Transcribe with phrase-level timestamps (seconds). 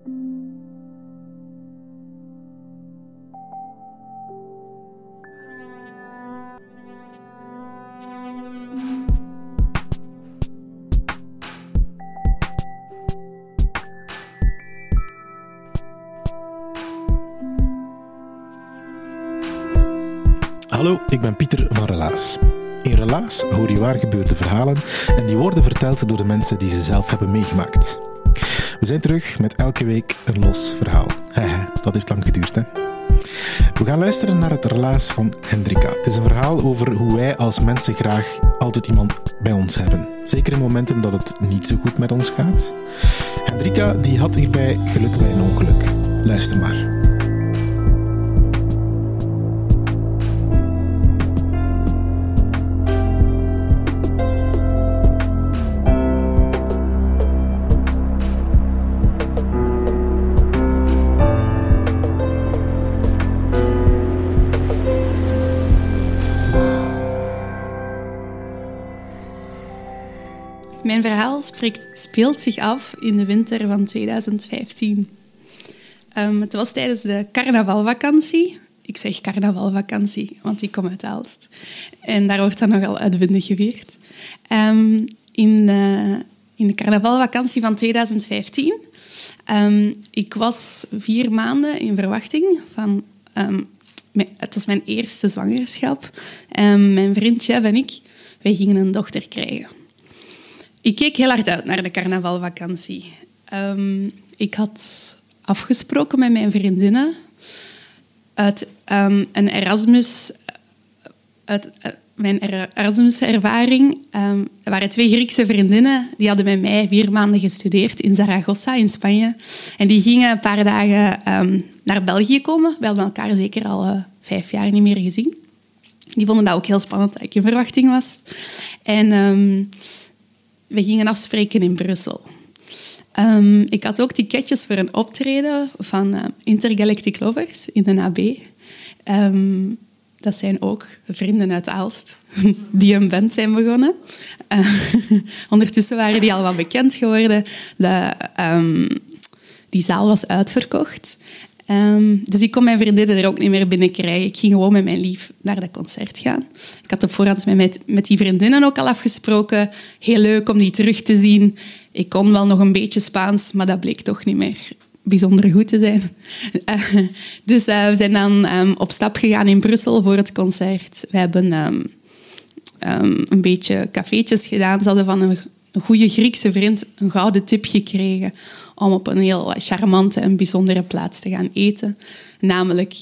[0.00, 0.10] Hallo,
[21.08, 22.38] ik ben Pieter van Relaas.
[22.82, 24.76] In Relaas hoor je waar gebeurde verhalen
[25.16, 28.09] en die worden verteld door de mensen die ze zelf hebben meegemaakt.
[28.90, 31.06] Zijn terug met elke week een los verhaal.
[31.82, 32.62] Dat heeft lang geduurd, hè?
[33.74, 35.88] We gaan luisteren naar het relaas van Hendrika.
[35.88, 40.08] Het is een verhaal over hoe wij als mensen graag altijd iemand bij ons hebben.
[40.24, 42.72] Zeker in momenten dat het niet zo goed met ons gaat.
[43.44, 45.84] Hendrika die had hierbij geluk bij een ongeluk.
[46.24, 47.09] Luister maar.
[70.90, 71.42] Mijn verhaal
[71.92, 75.08] speelt zich af in de winter van 2015.
[76.18, 78.58] Um, het was tijdens de carnavalvakantie.
[78.82, 81.48] Ik zeg carnavalvakantie, want die komt uit Aalst.
[82.00, 83.98] En daar wordt dan nogal uitbundig gevierd.
[84.52, 86.16] Um, in, de,
[86.54, 88.78] in de carnavalvakantie van 2015.
[89.50, 93.04] Um, ik was vier maanden in verwachting van...
[94.36, 96.10] het was mijn eerste zwangerschap.
[96.76, 98.00] mijn vriendje en ik,
[98.42, 99.79] wij gingen een dochter krijgen.
[100.80, 103.12] Ik keek heel hard uit naar de carnavalvakantie.
[103.54, 104.80] Um, ik had
[105.40, 107.14] afgesproken met mijn vriendinnen
[108.34, 110.32] uit um, een Erasmus...
[111.50, 111.56] Uh,
[112.14, 112.38] mijn
[112.74, 113.98] Erasmus-ervaring.
[114.14, 116.08] Um, er waren twee Griekse vriendinnen.
[116.16, 119.34] Die hadden met mij vier maanden gestudeerd in Zaragoza, in Spanje.
[119.76, 121.22] En die gingen een paar dagen
[121.84, 122.76] naar België komen.
[122.80, 125.34] We hadden elkaar zeker al uh, vijf jaar niet meer gezien.
[126.14, 128.22] Die vonden dat ook heel spannend dat ik in verwachting was.
[128.82, 129.68] En...
[130.70, 132.20] we gingen afspreken in Brussel.
[133.18, 138.18] Um, ik had ook ticketjes voor een optreden van uh, Intergalactic Lovers in de AB.
[139.04, 139.74] Ehm,
[140.20, 142.16] dat zijn ook vrienden uit Aalst
[142.70, 143.94] die een band zijn begonnen.
[144.48, 144.82] Uh,
[145.50, 147.44] ondertussen waren die al wat bekend geworden.
[147.76, 148.88] De, um,
[149.68, 151.18] die zaal was uitverkocht.
[151.70, 154.26] Um, dus ik kon mijn vriendinnen er ook niet meer binnen krijgen.
[154.26, 156.46] Ik ging gewoon met mijn lief naar dat concert gaan.
[156.82, 159.70] Ik had op voorhand met, met die vriendinnen ook al afgesproken.
[159.98, 161.56] Heel leuk om die terug te zien.
[161.92, 164.56] Ik kon wel nog een beetje Spaans, maar dat bleek toch niet meer
[165.02, 166.02] bijzonder goed te zijn.
[166.64, 167.08] Uh,
[167.44, 171.06] dus uh, we zijn dan um, op stap gegaan in Brussel voor het concert.
[171.10, 171.84] We hebben um,
[173.28, 174.80] een beetje cafeetjes gedaan.
[174.80, 175.38] Ze hadden van een,
[175.72, 178.34] een goede Griekse vriend een gouden tip gekregen
[178.74, 181.98] om op een heel charmante en bijzondere plaats te gaan eten.
[182.40, 182.94] Namelijk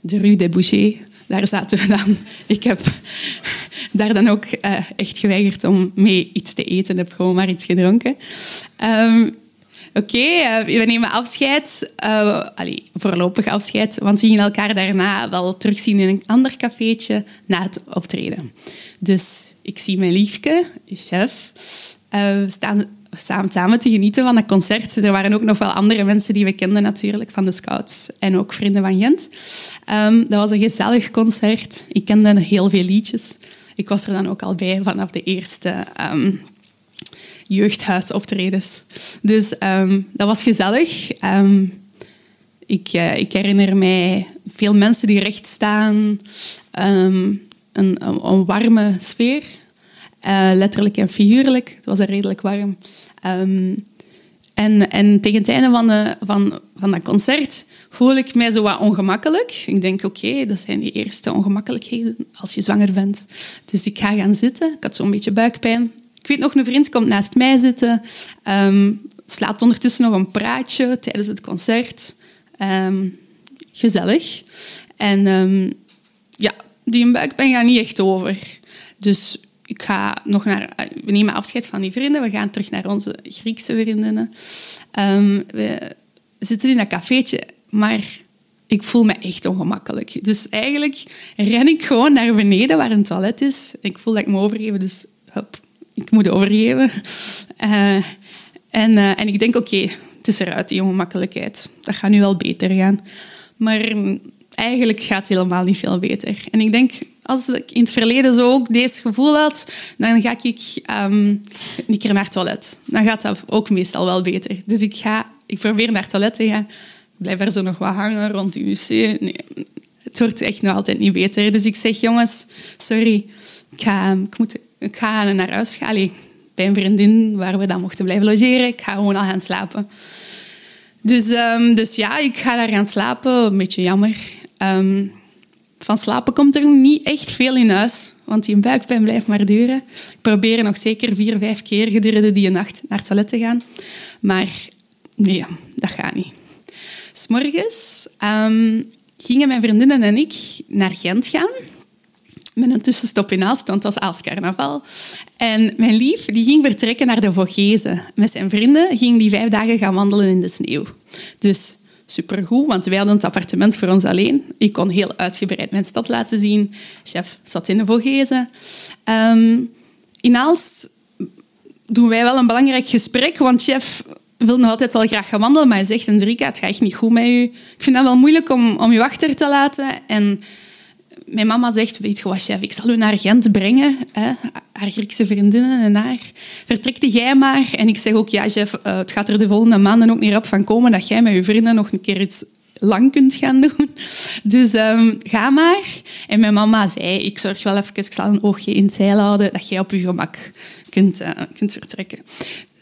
[0.00, 0.94] de Rue des Bouchers.
[1.26, 2.16] Daar zaten we dan.
[2.46, 2.80] Ik heb
[3.92, 6.96] daar dan ook uh, echt geweigerd om mee iets te eten.
[6.96, 8.16] Heb gewoon maar iets gedronken.
[8.84, 9.38] Um,
[9.94, 11.92] Oké, uh, we nemen afscheid.
[12.54, 13.98] Allee, voorlopig afscheid.
[13.98, 18.52] Want we gingen elkaar daarna wel terugzien in een ander cafeetje na het optreden.
[18.98, 21.52] Dus ik zie mijn liefke, chef.
[22.14, 22.84] Uh, we staan
[23.16, 24.96] samen, samen te genieten van dat concert.
[24.96, 28.36] Er waren ook nog wel andere mensen die we kenden natuurlijk, van de Scouts en
[28.36, 29.28] ook vrienden van Gent.
[29.92, 31.84] Um, dat was een gezellig concert.
[31.88, 33.36] Ik kende heel veel liedjes.
[33.74, 36.40] Ik was er dan ook al bij vanaf de eerste um,
[37.42, 38.82] jeugdhuisoptredens.
[39.22, 41.10] Dus um, dat was gezellig.
[42.66, 46.18] Ik, uh, ik, herinner mij veel mensen die recht staan.
[46.70, 49.42] Een, een warme sfeer.
[50.26, 51.72] Uh, letterlijk en figuurlijk.
[51.76, 52.76] Het was er redelijk warm.
[53.26, 53.76] Um,
[54.54, 58.78] en, en, tegen het einde van, van, van dat concert voel ik mij zo wat
[58.78, 59.62] ongemakkelijk.
[59.66, 63.26] Ik denk, oké, dat zijn die eerste ongemakkelijkheden als je zwanger bent.
[63.64, 64.72] Dus ik ga gaan zitten.
[64.72, 65.92] Ik had zo'n beetje buikpijn.
[66.18, 68.02] Ik weet nog, een vriend komt naast mij zitten.
[68.48, 72.14] Um, slaat ondertussen nog een praatje tijdens het concert.
[72.58, 73.18] Um,
[73.72, 74.42] gezellig.
[74.96, 75.22] En
[76.30, 76.52] ja,
[76.84, 78.38] die buikpijn gaat niet echt over.
[78.98, 79.38] Dus
[79.70, 80.72] ik ga nog naar...
[80.76, 82.22] Eh, we nemen afscheid van die vrienden.
[82.22, 84.34] We gaan terug naar onze Griekse vriendinnen.
[84.98, 85.96] Um, we,
[86.38, 88.00] zitten in dat cafeetje, maar
[88.66, 90.24] ik voel me echt ongemakkelijk.
[90.24, 91.02] Dus eigenlijk
[91.36, 93.72] ren ik gewoon naar beneden waar een toilet is.
[93.80, 95.04] Ik voel dat ik me overgeven, dus
[95.94, 96.90] ik moet overgeven.
[97.64, 97.94] Uh,
[98.70, 99.88] en, uh, en ik denk, oké,
[100.18, 101.70] het is eruit, die ongemakkelijkheid.
[101.82, 103.00] Dat gaat nu wel beter gaan.
[103.56, 103.92] Maar
[104.54, 106.44] eigenlijk gaat het helemaal niet veel beter.
[106.50, 110.36] En ik denk, als ik in het verleden zo ook deze gevoel had, dan ga
[110.42, 111.42] ik um,
[111.86, 112.80] een keer naar het toilet.
[112.84, 114.56] Dan gaat dat ook meestal wel beter.
[114.64, 116.66] Dus ik, ga, ik probeer naar het toilet te gaan.
[116.70, 118.88] Ik blijf er zo nog wat hangen rond de wc.
[119.20, 119.36] Nee,
[120.02, 121.52] het wordt echt nog altijd niet beter.
[121.52, 122.46] Dus ik zeg, jongens,
[122.76, 123.26] sorry,
[123.76, 126.10] ik ga, ik moet, ik ga naar huis gaan.
[126.54, 128.66] bij een vriendin waar we dan mochten blijven logeren.
[128.66, 129.88] Ik ga gewoon al gaan slapen.
[131.02, 133.32] Dus, um, dus ja, ik ga daar gaan slapen.
[133.32, 134.16] Een beetje jammer.
[134.62, 135.12] Um,
[135.84, 139.82] van slapen komt er niet echt veel in huis, want die buikpijn blijft maar duren.
[140.12, 143.62] Ik probeer nog zeker vier, vijf keer gedurende die nacht naar het toilet te gaan.
[144.20, 144.48] Maar
[145.16, 145.44] nee,
[145.76, 146.32] dat gaat niet.
[147.12, 150.34] S'morgens um, gingen mijn vriendinnen en ik
[150.66, 151.50] naar Gent gaan.
[152.54, 154.82] Met een tussenstop in Aalst, want het was Aalscarnaval.
[155.36, 158.02] En mijn lief die ging vertrekken naar de Vogezen.
[158.14, 160.84] Met zijn vrienden ging die vijf dagen gaan wandelen in de sneeuw.
[161.38, 161.76] Dus
[162.12, 164.44] supergoed, want wij hadden het appartement voor ons alleen.
[164.58, 166.74] Ik kon heel uitgebreid mijn stad laten zien.
[167.02, 168.48] Chef zat in de Vogezen.
[169.04, 169.70] Um,
[170.20, 170.90] in Aalst
[171.86, 174.02] doen wij wel een belangrijk gesprek, want chef
[174.36, 176.94] wil nog altijd wel graag gaan wandelen, maar hij zegt, Enrika, het gaat echt niet
[176.94, 177.42] goed met u.
[177.42, 179.88] Ik vind dat wel moeilijk om, om u achter te laten.
[180.06, 180.40] En
[181.30, 183.98] mijn mama zegt, weet je wat, chef, ik zal u naar Gent brengen.
[184.12, 184.32] Hè?
[184.72, 186.18] Haar Griekse vriendinnen en haar.
[186.66, 187.68] Vertrekte jij maar.
[187.74, 190.34] En ik zeg ook, ja, chef, uh, het gaat er de volgende maanden ook niet
[190.34, 192.44] op van komen dat jij met je vrienden nog een keer iets
[192.74, 193.90] lang kunt gaan doen.
[194.42, 195.82] Dus um, ga maar.
[196.26, 199.18] En mijn mama zei, ik zorg wel even, ik zal een oogje in het zeil
[199.18, 200.50] houden, dat jij op je gemak
[200.88, 202.18] kunt, uh, kunt vertrekken.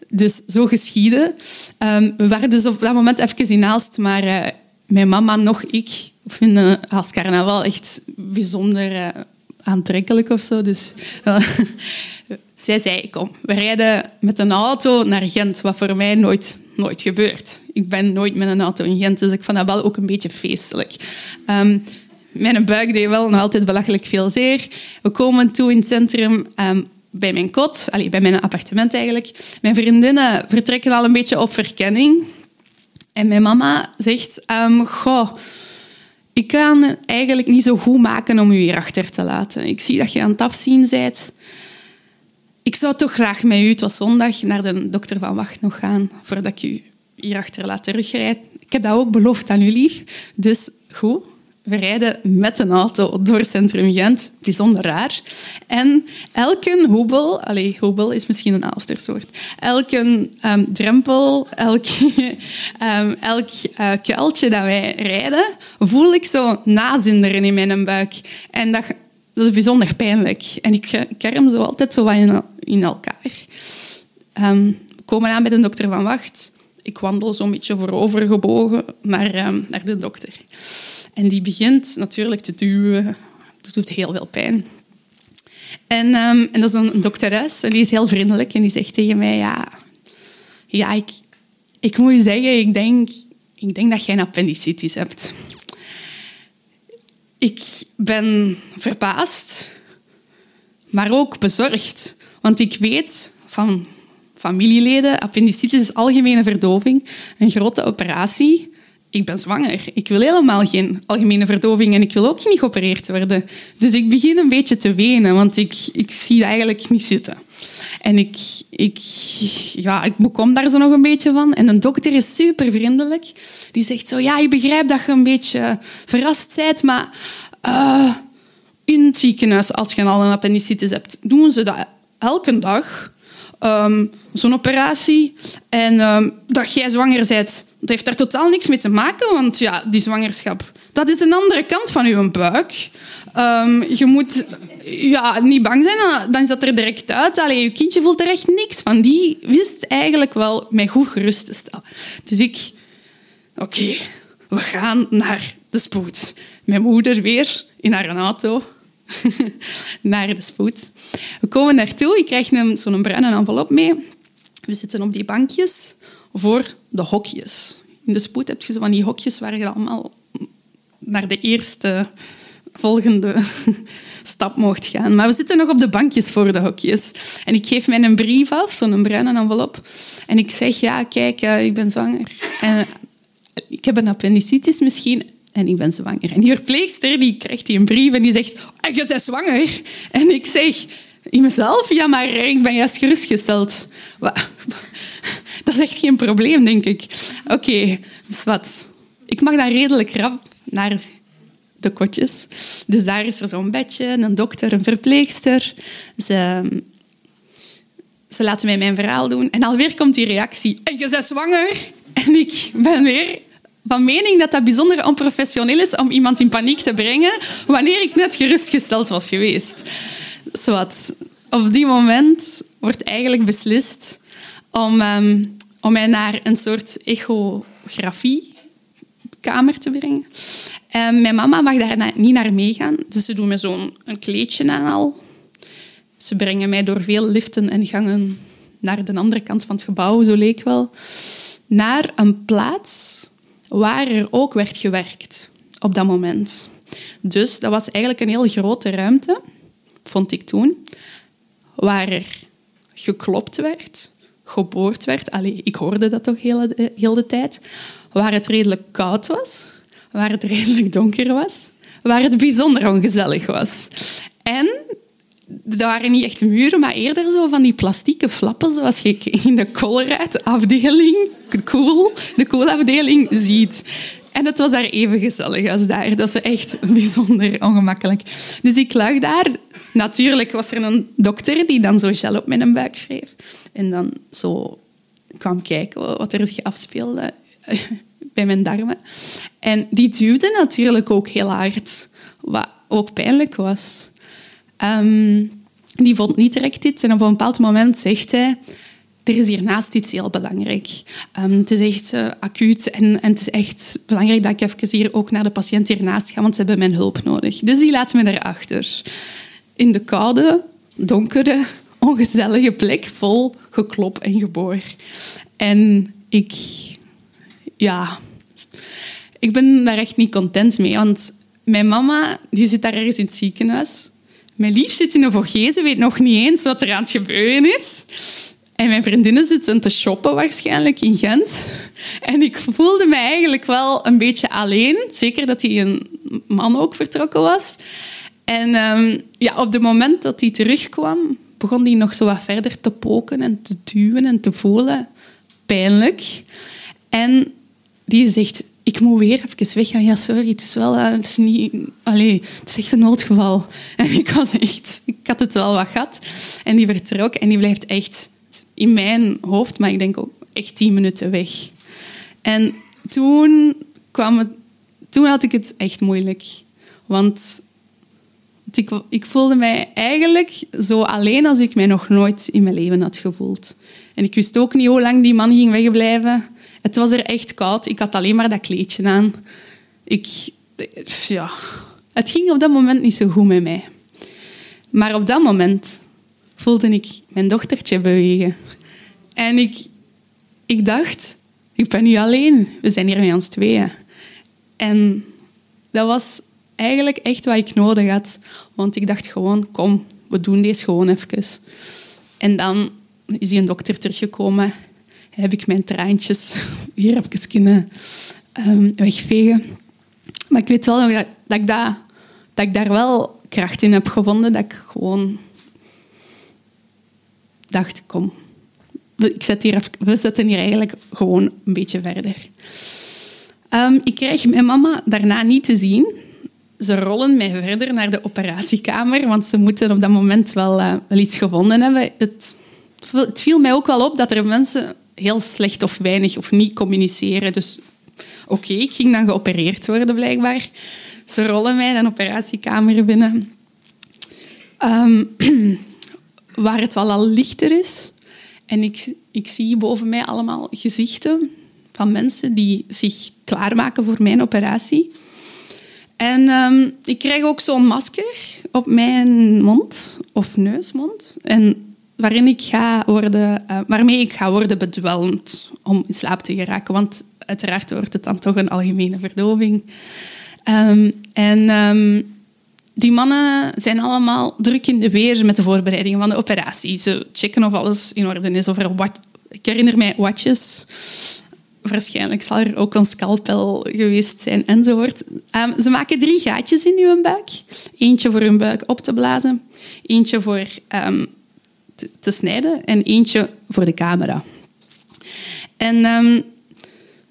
[0.09, 1.35] Dus zo geschieden.
[1.79, 4.47] Um, we waren dus op dat moment even in Aalst, maar uh,
[4.87, 5.89] mijn mama nog ik
[6.29, 9.09] vinden als carnaval echt bijzonder uh,
[9.63, 10.63] aantrekkelijk of zo.
[10.63, 10.93] Dus
[12.65, 17.03] zij zei, kom, we rijden met een auto naar Gent, wat voor mij nooit, nooit
[17.03, 17.61] gebeurt.
[17.73, 20.07] Ik ben nooit met een auto in Gent, dus ik vond dat wel ook een
[20.07, 20.95] beetje feestelijk.
[21.47, 21.85] Um,
[22.33, 24.67] mijn buik deed wel nog altijd belachelijk veel zeer.
[25.03, 29.57] We komen toe in het centrum um, bij mijn kot, allee, bij mijn appartement eigenlijk.
[29.63, 32.25] Mijn vriendinnen vertrekken al een beetje op verkenning.
[33.13, 35.33] En mijn mama zegt, um, goh,
[36.39, 39.67] ik kan eigenlijk niet zo goed maken om u hier achter te laten.
[39.67, 41.33] Ik zie dat je aan het afzien bent.
[42.63, 45.79] Ik zou toch graag met u, het was zondag, naar de dokter van Wacht nog
[45.79, 46.83] gaan, voordat ik u
[47.15, 48.43] hierachter laat terugrijden.
[48.59, 49.91] Ik heb dat ook beloofd aan u.
[50.35, 51.25] Dus goed,
[51.69, 54.33] we rijden met een auto door centrum Gent.
[54.43, 55.21] Bijzonder raar.
[55.67, 57.43] En elke hoebel...
[57.43, 59.39] Allez, hoebel is misschien een Aalstersoort.
[59.59, 61.85] Elke um, drempel, elk,
[62.83, 63.49] um, elk
[63.81, 65.45] uh, kuiltje dat wij rijden,
[65.79, 68.15] voel ik zo nazinderen in mijn buik.
[68.51, 68.85] En dat,
[69.35, 70.43] dat is bijzonder pijnlijk.
[70.61, 73.47] En ik kerm zo altijd zo wat in, elkaar.
[74.43, 76.53] Um, we komen aan bij de dokter van Wacht.
[76.83, 80.33] Ik wandel zo'n beetje voorovergebogen naar, naar de dokter.
[81.19, 83.17] En die begint natuurlijk te duwen.
[83.61, 84.65] Dat doet heel veel pijn.
[85.87, 88.95] En, um, en dat is een dokteres en die is heel vriendelijk en die zegt
[88.95, 89.69] tegen mij, ja,
[90.67, 91.11] ja ik,
[91.81, 93.09] ik moet je zeggen, ik denk,
[93.55, 95.35] ik denk dat jij een appendicitis hebt.
[97.39, 97.61] Ik
[97.97, 99.71] ben verbaasd,
[100.87, 102.17] maar ook bezorgd.
[102.41, 103.87] Want ik weet van
[104.37, 107.05] familieleden, appendicitis is algemene verdoving,
[107.39, 108.77] een grote operatie
[109.11, 109.81] ik ben zwanger.
[109.95, 113.45] Ik wil helemaal geen algemene verdoving en ik wil ook niet geopereerd worden.
[113.79, 117.37] Dus ik begin een beetje te wenen, want ik, ik zie het eigenlijk niet zitten.
[118.01, 118.37] En ik,
[118.71, 118.99] ik,
[119.73, 121.55] ja, ik bekom daar zo nog een beetje van.
[121.55, 123.25] En een dokter is super vriendelijk.
[123.71, 127.09] Die zegt zo, ja, ik begrijp dat je een beetje verrast bent, maar
[127.69, 128.15] uh,
[128.85, 131.87] in het ziekenhuis, als je al een appendicitis hebt, doen ze dat
[132.19, 133.13] elke dag.
[133.61, 135.35] Um, Zo'n operatie.
[135.69, 139.59] En um, dat jij zwanger bent, dat heeft daar totaal niks mee te maken, want
[139.59, 142.91] ja, die zwangerschap, dat is een andere kant van je buik.
[143.37, 144.47] Um, je moet
[144.85, 147.39] ja, niet bang zijn, dan is dat er direct uit.
[147.39, 149.01] Allee, je kindje voelt er echt niks van.
[149.01, 151.85] Die wist eigenlijk wel mij goed gerust te stellen.
[152.25, 152.57] Dus ik...
[153.57, 153.97] Oké,
[154.49, 156.35] we gaan naar de spoed.
[156.65, 158.63] Mijn moeder weer in haar auto
[160.01, 160.91] naar de spoed.
[161.41, 162.19] We komen naartoe.
[162.19, 162.49] Ik krijg
[162.79, 163.95] zo'n bruine envelop mee.
[164.61, 165.95] We zitten op die bankjes
[166.35, 167.77] voor de hokjes.
[168.05, 170.11] In de spoed heb je zo van die hokjes waar je allemaal
[170.99, 172.07] naar de eerste
[172.73, 173.35] volgende
[174.23, 175.15] stap mocht gaan.
[175.15, 177.13] Maar we zitten nog op de bankjes voor de hokjes.
[177.45, 179.89] En ik geef mij een brief af, zo'n bruine envelop.
[180.27, 182.31] En ik zeg, ja, kijk, eh, ik ben zwanger.
[182.61, 182.87] En
[183.69, 186.33] ik heb een appendicitis misschien en ik ben zwanger.
[186.33, 189.81] En die verpleegster die krijgt die een brief en die zegt, ah, je bent zwanger.
[190.11, 190.85] En ik zeg
[191.23, 193.89] in mezelf, ja, maar ik ben juist gerustgesteld.
[195.65, 197.05] Dat is echt geen probleem, denk ik.
[197.47, 198.93] Oké, dus wat?
[199.27, 201.01] Ik mag dan redelijk rap naar
[201.77, 202.47] de kotjes.
[202.87, 205.75] Dus daar is er zo'n bedje, een dokter, een verpleegster.
[206.25, 206.63] Ze,
[208.29, 209.51] ze laten mij mijn verhaal doen.
[209.51, 210.81] En alweer komt die reactie.
[210.85, 211.77] En je bent zwanger.
[212.13, 213.39] En ik ben weer
[213.89, 218.15] van mening dat dat bijzonder onprofessioneel is om iemand in paniek te brengen wanneer ik
[218.15, 219.83] net gerustgesteld was geweest.
[220.53, 221.17] Zowat.
[221.51, 224.21] Op die moment wordt eigenlijk beslist
[224.71, 230.27] om, um, om mij naar een soort echografiekamer te brengen.
[230.89, 234.93] En mijn mama mag daar niet naar meegaan, dus ze doen me zo'n kleedje aan
[234.93, 235.23] al.
[236.17, 238.39] Ze brengen mij door veel liften en gangen
[238.79, 240.91] naar de andere kant van het gebouw, zo leek wel,
[241.67, 243.27] naar een plaats
[243.69, 246.69] waar er ook werd gewerkt op dat moment.
[247.21, 249.41] Dus dat was eigenlijk een heel grote ruimte,
[250.05, 250.87] vond ik toen,
[251.75, 252.27] waar er
[252.95, 254.11] geklopt werd,
[254.45, 255.31] geboord werd.
[255.31, 257.61] Allee, ik hoorde dat toch heel heel de tijd.
[258.13, 259.71] Waar het redelijk koud was,
[260.13, 261.71] waar het redelijk donker was,
[262.03, 263.89] waar het bijzonder ongezellig was.
[264.43, 264.69] En
[265.49, 269.57] dat waren niet echt muren, maar eerder zo van die plastieke flappen, zoals je in
[269.57, 271.29] de Colruyt-afdeling,
[271.65, 273.85] cool, de cool-afdeling ziet.
[274.33, 276.17] En het was daar even gezellig als daar.
[276.17, 278.23] Dat is echt bijzonder ongemakkelijk.
[278.63, 279.47] Dus ik lag daar.
[279.93, 283.35] Natuurlijk was er een dokter die dan zo gel op mijn buik schreef.
[283.73, 284.79] En dan zo
[285.39, 287.31] kwam kijken wat er zich afspeelde
[288.35, 288.99] bij mijn darmen.
[289.59, 292.09] En die duwde natuurlijk ook heel hard,
[292.41, 294.11] wat ook pijnlijk was.
[294.85, 295.51] Um,
[295.95, 297.03] die vond niet direct iets.
[297.03, 298.59] En op een bepaald moment zegt hij...
[299.25, 300.89] Er is hiernaast iets heel belangrijk.
[301.39, 304.99] Um, het is echt uh, acuut en, en, het is echt belangrijk dat ik even
[304.99, 307.59] hier ook naar de patiënt hiernaast ga, want ze hebben mijn hulp nodig.
[307.59, 309.03] Dus die laat me erachter.
[309.77, 310.65] In de koude,
[310.97, 311.65] donkere,
[311.99, 314.81] ongezellige plek, vol geklop en geboor.
[315.57, 316.53] En ik...
[317.77, 318.19] Ja...
[319.39, 321.33] Ik ben daar echt niet content mee, want
[321.65, 324.11] mijn mama die zit daar ergens in het ziekenhuis.
[324.59, 327.77] Mijn lief zit in een ze weet nog niet eens wat er aan het gebeuren
[327.77, 328.05] is.
[328.75, 331.73] En mijn vriendinnen zitten te shoppen waarschijnlijk in Gent.
[332.21, 335.05] En ik voelde me eigenlijk wel een beetje alleen.
[335.11, 336.07] Zeker dat hij een
[336.47, 337.77] man ook vertrokken was.
[338.45, 342.81] En um, ja, op het moment dat hij terugkwam, begon hij nog zo wat verder
[342.81, 345.09] te poken en te duwen en te voelen.
[345.67, 346.23] Pijnlijk.
[347.09, 347.53] En
[348.05, 350.05] die zegt, ik moet weer even weggaan.
[350.05, 350.95] Ja, sorry, het is wel...
[350.95, 353.67] Uh, het, is niet, allez, het is echt een noodgeval.
[353.97, 355.03] En ik was echt...
[355.05, 356.21] Ik had het wel wat gehad.
[356.65, 358.31] En die vertrok en die blijft echt
[358.75, 361.51] in mijn hoofd, maar ik denk ook echt tien minuten weg.
[362.43, 362.75] En
[363.09, 363.75] toen
[364.11, 364.49] kwam het...
[365.09, 366.45] Toen had ik het echt moeilijk.
[367.07, 367.63] Want
[368.73, 373.03] ik, ik voelde mij eigenlijk zo alleen als ik mij nog nooit in mijn leven
[373.03, 373.77] had gevoeld.
[374.15, 376.45] En ik wist ook niet hoe lang die man ging wegblijven.
[376.89, 377.87] Het was er echt koud.
[377.87, 379.35] Ik had alleen maar dat kleedje aan.
[380.05, 380.27] Ik,
[381.27, 381.51] ja,
[382.13, 383.85] het ging op dat moment niet zo goed met mij.
[384.91, 386.01] Maar op dat moment
[386.55, 388.57] voelde ik mijn dochtertje bewegen.
[389.35, 389.87] En ik,
[390.67, 391.37] ik dacht,
[391.73, 392.69] ik ben niet alleen.
[392.83, 393.91] We zijn hier met ons tweeën.
[394.77, 395.25] En
[395.91, 396.41] dat was
[396.75, 398.39] eigenlijk echt wat ik nodig had.
[398.75, 401.45] Want ik dacht gewoon, kom, we doen deze gewoon even.
[402.37, 402.91] En dan
[403.39, 404.73] is een dokter teruggekomen
[405.41, 406.55] heb ik mijn traantjes
[406.95, 407.91] hier even kunnen
[408.67, 409.65] um, wegvegen.
[410.49, 411.95] Maar ik weet wel nog dat, ik dat,
[412.55, 414.53] ik daar wel kracht in heb gevonden.
[414.53, 415.39] Dat ik gewoon
[417.67, 418.33] dacht, kom,
[419.17, 422.37] ik zet hier we zetten hier eigenlijk gewoon een beetje verder.
[423.75, 426.13] Um, ik krijg mijn mama daarna niet te zien.
[426.79, 430.77] Ze rollen mij verder naar de operatiekamer, want ze moeten op dat moment wel,
[431.09, 432.11] wel iets gevonden hebben.
[432.19, 432.57] Het,
[433.13, 436.75] het viel mij ook wel op dat er mensen heel slecht of weinig of niet
[436.75, 437.53] communiceren.
[437.53, 437.79] Dus
[438.47, 440.69] oké, ik ging dan geopereerd worden blijkbaar.
[441.25, 443.53] Ze rollen mij een operatiekamer binnen.
[444.85, 445.37] Um,
[446.55, 448.11] waar het wel al lichter is.
[448.67, 451.51] En ik, ik zie boven mij allemaal gezichten
[451.93, 455.11] van mensen die zich klaarmaken voor mijn operatie.
[456.17, 458.37] En um, ik krijg ook zo'n masker
[458.73, 461.37] op mijn mond of neusmond.
[461.43, 461.88] En
[462.19, 466.95] waarin ik ga worden, uh, waarmee ik ga worden bedwelmd om in slaap te geraken.
[466.95, 469.85] Want uiteraard wordt het dan toch een algemene verdoving.
[470.65, 472.37] Um, en um,
[472.95, 476.97] die mannen zijn allemaal druk in de weer met de voorbereidingen van de operatie.
[476.97, 478.69] Ze checken of alles in orde is.
[478.69, 479.21] Of er wat,
[479.51, 480.87] ik herinner mij watjes
[481.83, 485.23] waarschijnlijk zal er ook een scalpel geweest zijn enzovoort.
[485.57, 487.49] Um, ze maken drie gaatjes in uw buik.
[487.99, 489.63] Eentje voor hun buik op te blazen,
[490.03, 490.67] eentje voor
[492.21, 494.43] te, snijden en eentje voor de camera.
[495.77, 496.43] En um,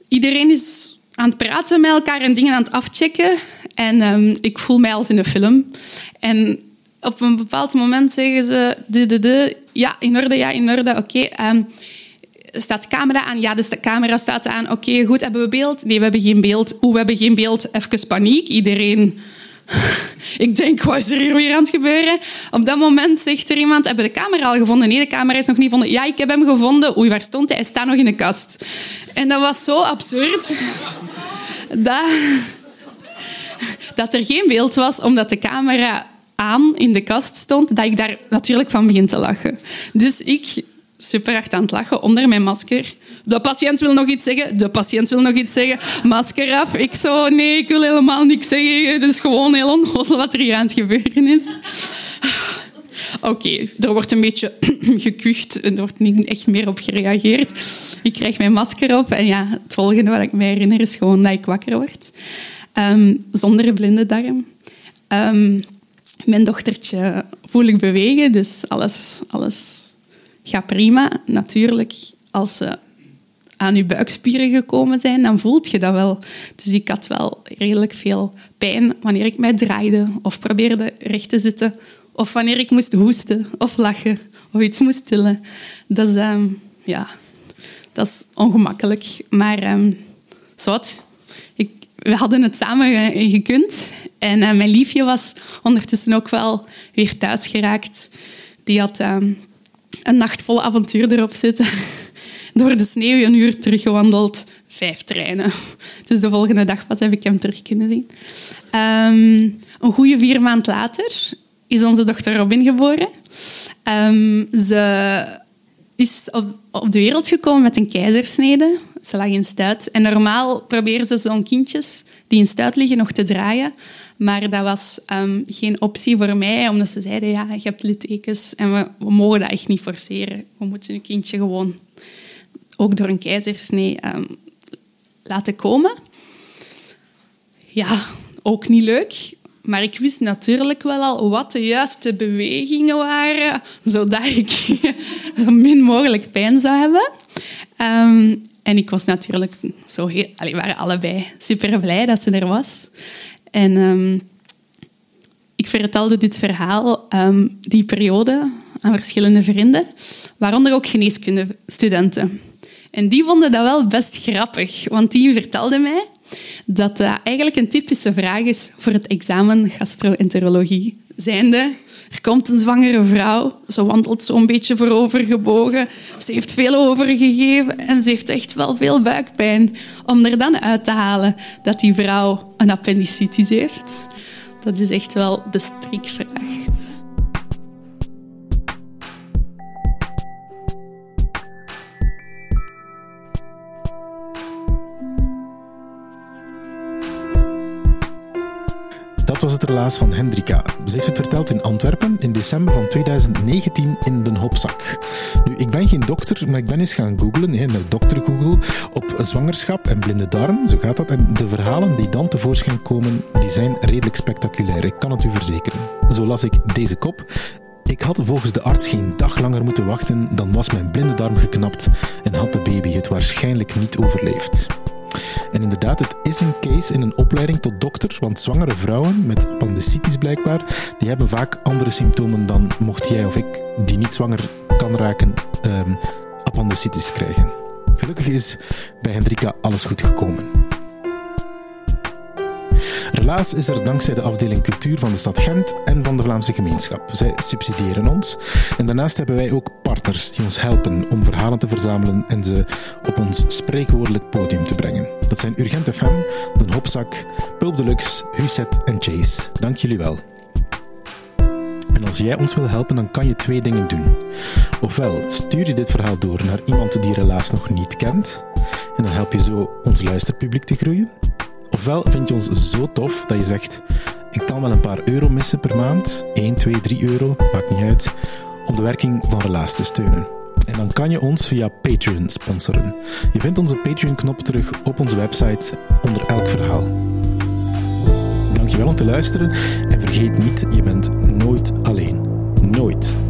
[0.07, 3.37] iedereen is aan het praten met elkaar en dingen aan het afchecken.
[3.75, 5.65] En ik voel mij als in een film.
[6.19, 6.59] En
[7.01, 8.77] op een bepaald moment zeggen ze...
[8.87, 10.99] De, de, de, ja, in orde, ja, in orde, oké.
[10.99, 11.65] Okay,
[12.51, 13.41] staat de camera aan?
[13.41, 14.71] Ja, dus de camera staat aan.
[14.71, 15.85] Oké, goed, hebben we beeld?
[15.85, 16.77] Nee, we hebben geen beeld.
[16.81, 17.73] Oeh, we hebben geen beeld.
[17.73, 18.47] Even paniek.
[18.47, 19.19] Iedereen...
[20.37, 22.19] Ik denk, wat is er hier weer aan het gebeuren?
[22.51, 24.87] Op dat moment zegt er iemand, hebben de camera al gevonden?
[24.87, 25.91] Nee, de camera is nog niet gevonden.
[25.91, 26.97] Ja, ik heb hem gevonden.
[26.97, 27.57] Oei, waar stond hij?
[27.57, 28.65] Hij staat nog in de kast.
[29.13, 30.51] En dat was zo absurd.
[31.73, 32.05] Dat,
[33.95, 37.97] dat er geen beeld was, omdat de camera aan in de kast stond, dat ik
[37.97, 39.59] daar natuurlijk van begin te lachen.
[39.93, 40.63] Dus ik
[40.97, 42.93] super hard aan het lachen onder mijn masker.
[43.27, 44.57] De patiënt wil nog iets zeggen.
[44.57, 46.07] De patiënt wil nog iets zeggen.
[46.07, 46.75] Masker af.
[46.75, 48.93] Ik zo, nee, ik wil helemaal niks zeggen.
[48.93, 51.55] Het is gewoon heel onnozel wat er hier aan het gebeuren is.
[53.21, 54.53] Oké, er wordt een beetje
[55.05, 55.65] gekucht.
[55.65, 57.53] Er wordt niet echt meer op gereageerd.
[58.01, 59.11] Ik krijg mijn masker op.
[59.11, 62.11] En ja, het volgende wat ik me herinner is gewoon dat ik wakker word.
[62.73, 64.45] Um, zonder blinde darm.
[65.07, 65.61] Um,
[66.25, 69.87] mijn dochtertje voel ik bewegen, dus alles, alles
[70.43, 71.11] gaat prima.
[71.25, 71.93] Natuurlijk,
[72.31, 72.77] als ze
[73.57, 76.19] aan je buikspieren gekomen zijn, dan voelt je dat wel.
[76.55, 81.39] Dus ik had wel redelijk veel pijn wanneer ik mij draaide of probeerde recht te
[81.39, 81.75] zitten.
[82.11, 84.19] Of wanneer ik moest hoesten of lachen
[84.51, 85.41] of iets moest tillen.
[85.87, 86.45] Dat is, ehm,
[86.83, 87.07] ja,
[87.91, 89.03] dat ongemakkelijk.
[89.29, 89.97] Maar um,
[90.63, 91.03] wat,
[91.55, 93.93] ik, we hadden het samen gekund.
[94.17, 95.33] En uh, mijn liefje was
[95.63, 98.09] ondertussen ook wel weer thuis geraakt.
[98.63, 99.37] Die had um,
[100.03, 101.65] een nacht vol avontuur erop zitten.
[102.57, 104.43] Door de sneeuw een uur teruggewandeld.
[104.67, 105.51] Vijf treinen.
[106.07, 108.09] Dus de volgende dag pas heb ik hem terug kunnen zien.
[108.71, 111.33] Um, een goede vier maand later
[111.67, 113.07] is onze dochter Robin geboren.
[113.83, 115.39] Um, ze
[115.95, 116.27] is
[116.71, 118.77] op, de wereld gekomen met een keizersnede.
[119.01, 119.91] Ze lag in stuit.
[119.91, 123.73] En normaal proberen ze zo'n kindjes die in stuit liggen nog te draaien.
[124.17, 128.55] Maar dat was um, geen optie voor mij, omdat ze zeiden, ja, je hebt littekens
[128.55, 130.43] en we, we, mogen dat echt niet forceren.
[130.57, 131.75] We moeten een kindje gewoon
[132.77, 134.27] ook door een keizersnee um,
[135.23, 135.93] laten komen.
[137.67, 138.01] Ja,
[138.41, 139.35] ook niet leuk.
[139.61, 144.49] Maar ik wist natuurlijk wel al wat de juiste bewegingen waren, zodat ik
[145.43, 147.11] zo min mogelijk pijn zou hebben.
[147.81, 149.53] Um, en ik was natuurlijk
[149.85, 152.89] zo waren allebei super blij dat ze er was.
[153.51, 154.21] En um,
[155.55, 157.07] ik vertelde dit verhaal,
[157.59, 159.87] die periode, aan verschillende vrienden,
[160.37, 162.41] waaronder ook geneeskundestudenten.
[162.91, 166.03] En die vonden dat wel best grappig, want die vertelden mij
[166.65, 170.97] dat dat eigenlijk een typische vraag is voor het examen gastroenterologie.
[171.15, 171.71] Zijnde,
[172.11, 178.01] er komt een zwangere vrouw, ze wandelt zo'n beetje voorovergebogen, ze heeft veel overgegeven en
[178.01, 179.75] ze heeft echt wel veel buikpijn.
[180.05, 184.07] Om er dan uit te halen dat die vrouw een appendicitis heeft,
[184.63, 186.75] dat is echt wel de strikvraag.
[199.61, 200.61] Het relaas van Hendrika.
[200.85, 204.97] Ze heeft het verteld in Antwerpen in december van 2019 in Den Hopzak.
[205.45, 208.57] Nu, ik ben geen dokter, maar ik ben eens gaan googlen, hè, naar dokter Google,
[208.93, 210.67] op zwangerschap en blinde darm.
[210.67, 211.11] Zo gaat dat.
[211.11, 214.85] En de verhalen die dan tevoorschijn komen, die zijn redelijk spectaculair.
[214.85, 215.79] Ik kan het u verzekeren.
[216.13, 217.25] Zo las ik deze kop.
[217.83, 221.35] Ik had volgens de arts geen dag langer moeten wachten, dan was mijn blinde darm
[221.35, 221.87] geknapt
[222.23, 224.76] en had de baby het waarschijnlijk niet overleefd.
[225.51, 229.47] En inderdaad, het is een case in een opleiding tot dokter, want zwangere vrouwen met
[229.47, 230.61] appendicitis blijkbaar,
[230.99, 235.33] die hebben vaak andere symptomen dan mocht jij of ik, die niet zwanger kan raken,
[235.65, 235.97] um,
[236.43, 237.51] appendicitis krijgen.
[237.95, 238.57] Gelukkig is
[239.01, 240.66] bij Hendrika alles goed gekomen.
[243.17, 246.53] Relaas is er dankzij de afdeling cultuur van de stad Gent en van de Vlaamse
[246.53, 247.09] gemeenschap.
[247.11, 248.37] Zij subsidiëren ons.
[248.77, 252.65] En daarnaast hebben wij ook partners die ons helpen om verhalen te verzamelen en ze
[253.05, 255.07] op ons spreekwoordelijk podium te brengen.
[255.27, 256.21] Dat zijn Urgent FM,
[256.57, 257.25] Den Hopzak,
[257.57, 259.41] Pulp Deluxe, Huset en Chase.
[259.59, 260.17] Dank jullie wel.
[261.93, 264.15] En als jij ons wil helpen, dan kan je twee dingen doen.
[264.81, 268.43] Ofwel stuur je dit verhaal door naar iemand die Relaas nog niet kent,
[268.97, 271.09] en dan help je zo ons luisterpubliek te groeien.
[271.71, 273.81] Ofwel vind je ons zo tof dat je zegt:
[274.31, 277.83] ik kan wel een paar euro missen per maand, 1, 2, 3 euro, maakt niet
[277.83, 278.13] uit,
[278.65, 280.27] om de werking van Relaas te steunen.
[280.67, 282.95] En dan kan je ons via Patreon sponsoren.
[283.33, 286.83] Je vindt onze Patreon-knop terug op onze website onder elk verhaal.
[288.53, 289.49] Dankjewel om te luisteren
[289.89, 292.25] en vergeet niet, je bent nooit alleen.
[292.61, 293.26] Nooit.